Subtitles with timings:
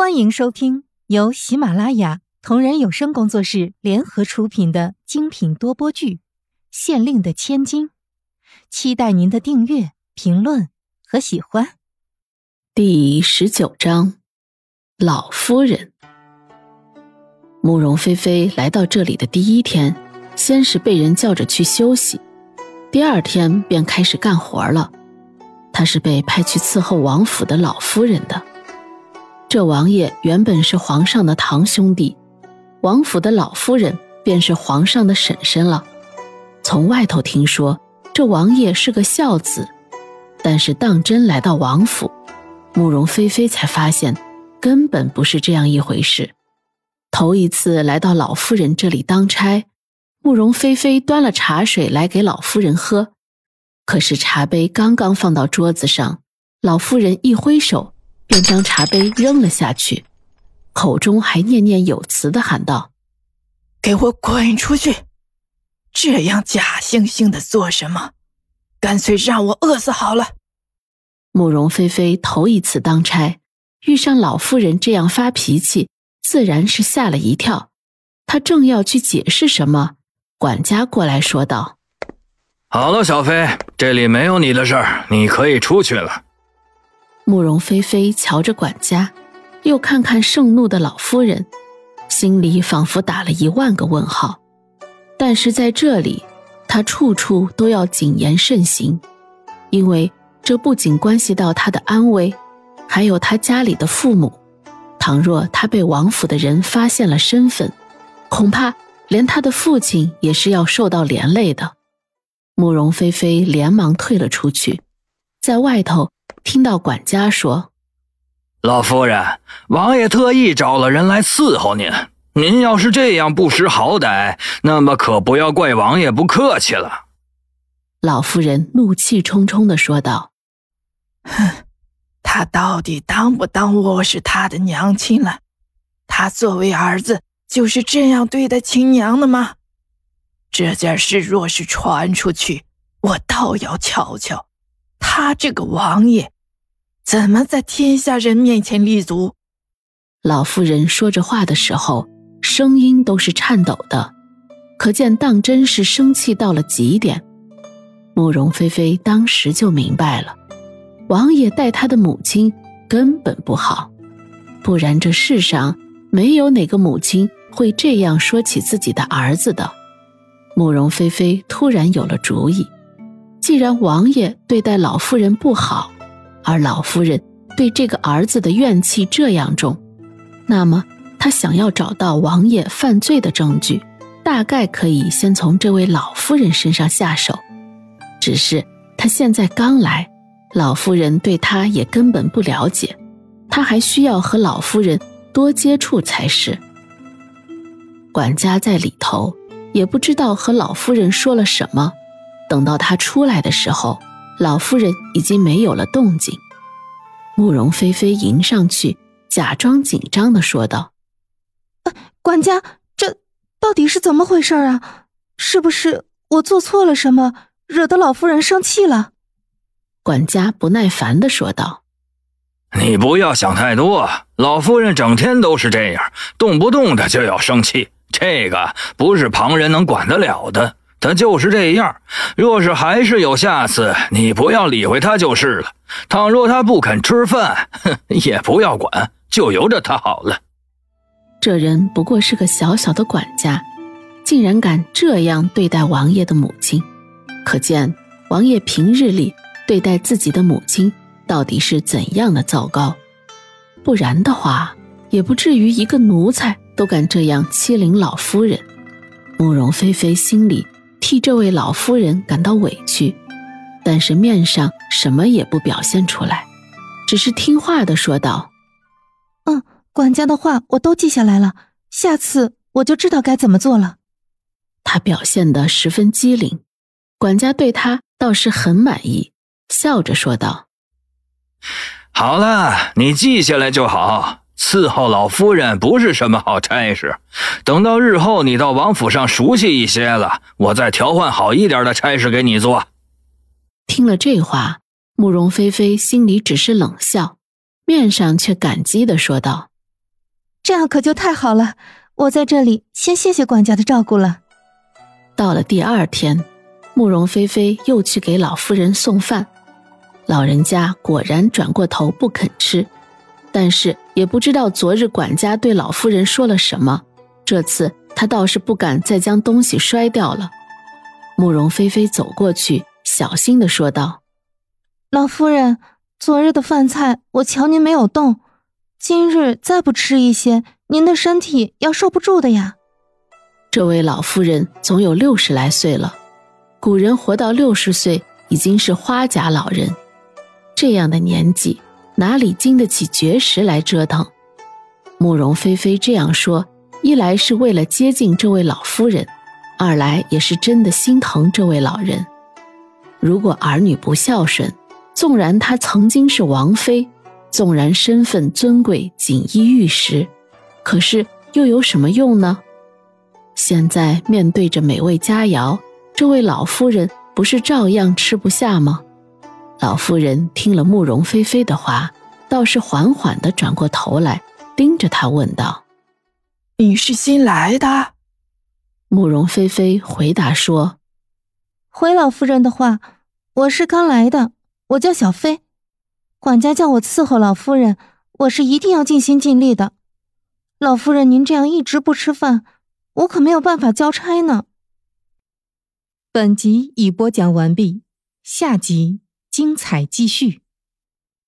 [0.00, 6.14] 欢迎收听由喜马拉雅同人有声工作室联合出品的精品多播剧
[6.70, 7.88] 《县令的千金》，
[8.70, 10.70] 期待您的订阅、评论
[11.06, 11.74] 和喜欢。
[12.74, 14.14] 第十九章，
[14.96, 15.92] 老夫人。
[17.60, 19.94] 慕容菲菲来到这里的第一天，
[20.34, 22.18] 先是被人叫着去休息，
[22.90, 24.90] 第二天便开始干活了。
[25.74, 28.42] 她是被派去伺候王府的老夫人的。
[29.50, 32.16] 这王爷原本是皇上的堂兄弟，
[32.82, 35.84] 王府的老夫人便是皇上的婶婶了。
[36.62, 37.80] 从外头听说
[38.14, 39.68] 这王爷是个孝子，
[40.40, 42.08] 但是当真来到王府，
[42.74, 44.16] 慕容菲菲才发现
[44.60, 46.30] 根本不是这样一回事。
[47.10, 49.64] 头一次来到老夫人这里当差，
[50.22, 53.08] 慕容菲菲端了茶水来给老夫人喝，
[53.84, 56.20] 可是茶杯刚刚放到桌子上，
[56.62, 57.94] 老夫人一挥手。
[58.30, 60.04] 便将茶杯扔了下去，
[60.72, 62.92] 口中还念念有词的喊道
[63.82, 64.94] ：“给我滚出去！
[65.92, 68.12] 这样假惺惺的做什么？
[68.78, 70.28] 干脆让我饿死好了。”
[71.34, 73.40] 慕容菲菲头一次当差，
[73.84, 75.88] 遇上老夫人这样发脾气，
[76.22, 77.70] 自然是吓了一跳。
[78.26, 79.96] 她正要去解释什么，
[80.38, 81.78] 管家过来说道
[82.70, 86.26] ：“好了，小飞，这里没有你的事儿，你可以出去了。”
[87.30, 89.12] 慕容菲菲瞧着管家，
[89.62, 91.46] 又看看盛怒的老夫人，
[92.08, 94.40] 心里仿佛打了一万个问号。
[95.16, 96.24] 但是在这里，
[96.66, 99.00] 她处处都要谨言慎行，
[99.70, 100.10] 因为
[100.42, 102.34] 这不仅关系到她的安危，
[102.88, 104.32] 还有她家里的父母。
[104.98, 107.72] 倘若她被王府的人发现了身份，
[108.28, 108.74] 恐怕
[109.06, 111.74] 连她的父亲也是要受到连累的。
[112.56, 114.82] 慕容菲菲连忙退了出去，
[115.40, 116.10] 在外头。
[116.42, 117.72] 听到管家说
[118.62, 121.90] ：“老夫人，王爷特意找了人来伺候您。
[122.34, 127.06] 您要是这样不识好歹，那么可不要怪王爷不客气了。”
[128.00, 130.32] 老夫人怒气冲冲的说道
[131.24, 131.50] ：“哼，
[132.22, 135.40] 他到底当不当我是他的娘亲了？
[136.06, 139.54] 他作为儿子就是这样对待亲娘的吗？
[140.50, 142.64] 这件事若是传出去，
[143.02, 144.46] 我倒要瞧瞧。”
[145.00, 146.30] 他这个王爷，
[147.02, 149.34] 怎么在天下人面前立足？
[150.22, 152.06] 老夫人说着话的时候，
[152.42, 154.14] 声音都是颤抖的，
[154.78, 157.24] 可见当真是生气到了极点。
[158.14, 160.36] 慕容菲菲当时就明白了，
[161.08, 162.52] 王爷待他的母亲
[162.88, 163.90] 根本不好，
[164.62, 165.76] 不然这世上
[166.10, 169.70] 没有哪个母亲会这样说起自己的儿子的。
[170.54, 172.66] 慕容菲菲突然有了主意。
[173.50, 175.90] 既然王爷对待老夫人不好，
[176.44, 177.20] 而老夫人
[177.56, 179.76] 对这个儿子的怨气这样重，
[180.46, 180.84] 那么
[181.18, 183.82] 他想要找到王爷犯罪的证据，
[184.22, 187.36] 大概可以先从这位老夫人身上下手。
[188.20, 188.64] 只是
[188.96, 190.08] 他现在刚来，
[190.54, 192.96] 老夫人对他也根本不了解，
[193.48, 194.96] 他还需要和老夫人
[195.32, 196.56] 多接触才是。
[198.12, 199.34] 管家在里头，
[199.72, 201.94] 也不知道和老夫人说了什么。
[202.50, 204.00] 等到他出来的时候，
[204.36, 206.36] 老夫人已经没有了动静。
[207.36, 210.90] 慕容菲菲迎上去，假装紧张的说道
[212.22, 212.60] ：“管家，
[212.96, 213.18] 这
[213.60, 215.04] 到底是怎么回事啊？
[215.38, 217.34] 是不是我做错了什么，
[217.68, 219.10] 惹得老夫人生气了？”
[220.02, 221.84] 管家不耐烦的说道
[222.76, 231.96] ：“你不要想太多，老夫人整天都是这样，动不动的就要生气，这个不是旁人能管得了的。”他就是这样，
[232.36, 235.72] 若是还是有下次，你不要理会他就是了。
[236.10, 240.38] 倘若他不肯吃饭，哼，也不要管，就由着他好了。
[241.40, 243.62] 这人不过是个小小的管家，
[244.24, 246.82] 竟然敢这样对待王爷的母亲，
[247.46, 247.94] 可见
[248.28, 249.34] 王爷平日里
[249.66, 250.92] 对待自己的母亲
[251.26, 252.94] 到底是怎样的糟糕。
[253.82, 254.76] 不然的话，
[255.08, 258.60] 也不至于一个奴才都敢这样欺凌老夫人。
[259.38, 260.66] 慕容菲菲心里。
[261.00, 263.16] 替这位老夫人感到委屈，
[263.84, 266.46] 但是面上什么也不表现出来，
[267.08, 268.50] 只是听话的说道
[269.44, 269.62] ：“嗯，
[269.92, 271.54] 管家的话我都记下来了，
[271.90, 273.96] 下次我就知道该怎么做了。”
[274.84, 276.60] 他表现得十分机灵，
[277.18, 279.32] 管家对他倒是很满意，
[279.68, 280.68] 笑着说道
[282.12, 287.16] ：“好了，你记下来就好。”伺候老夫人不是什么好差事，
[287.64, 292.84] 等到日后你到王府上熟悉一些了，我再调换好一点的差事给你做。
[293.86, 294.80] 听了这话，
[295.16, 297.38] 慕容菲菲心里只是冷笑，
[297.86, 299.70] 面上却感激的说道
[300.62, 301.74] ：“这样可就太好了。
[302.14, 304.40] 我在这里先谢谢管家的照顾了。
[305.34, 306.44] 到了第二天，
[306.92, 309.46] 慕容菲菲又去给老夫人送饭，
[310.26, 312.86] 老人家果然转过头不肯吃，
[313.52, 317.02] 但是也不知道昨日管家对老夫人说了什么，
[317.44, 320.50] 这次他倒是不敢再将东西摔掉了。
[321.36, 324.22] 慕容菲菲走过去，小心的说道
[325.10, 325.78] ：“老夫人，
[326.18, 328.40] 昨日的饭菜我瞧您没有动，
[328.98, 332.74] 今日再不吃一些，您的身体要受不住的呀。”
[333.72, 336.14] 这位老夫人总有六十来岁了，
[336.78, 339.94] 古人活到六十岁已经是花甲老人，
[340.74, 341.80] 这样的年纪
[342.20, 344.26] 哪里经得起绝食来折腾？
[345.16, 346.66] 慕容菲菲这样说，
[347.00, 349.26] 一来是为了接近这位老夫人，
[349.78, 352.26] 二来也是真的心疼这位老人。
[353.20, 354.70] 如果儿女不孝顺，
[355.14, 357.08] 纵然她曾经是王妃，
[357.50, 360.28] 纵然身份尊贵锦衣玉食，
[360.82, 361.24] 可是
[361.54, 362.58] 又有什么用呢？
[363.54, 365.78] 现在面对着美味佳肴，
[366.14, 369.00] 这位老夫人不是照样吃不下吗？
[369.80, 372.12] 老夫人听了慕容菲菲的话，
[372.50, 374.42] 倒是缓缓地转过头来，
[374.76, 375.84] 盯着她问道
[376.76, 378.12] ：“你是新来的？”
[379.08, 380.98] 慕容菲菲回答说
[381.88, 383.00] ：“回老夫人的话，
[383.54, 384.52] 我是刚来的，
[384.88, 385.60] 我叫小飞，
[386.38, 387.96] 管家叫我伺候老夫人，
[388.40, 389.92] 我是一定要尽心尽力的。
[390.78, 392.64] 老夫人，您这样一直不吃饭。”
[393.14, 394.64] 我可没有办法交差呢。
[396.32, 398.02] 本集已播讲完毕，
[398.42, 399.20] 下集
[399.50, 400.60] 精彩继续。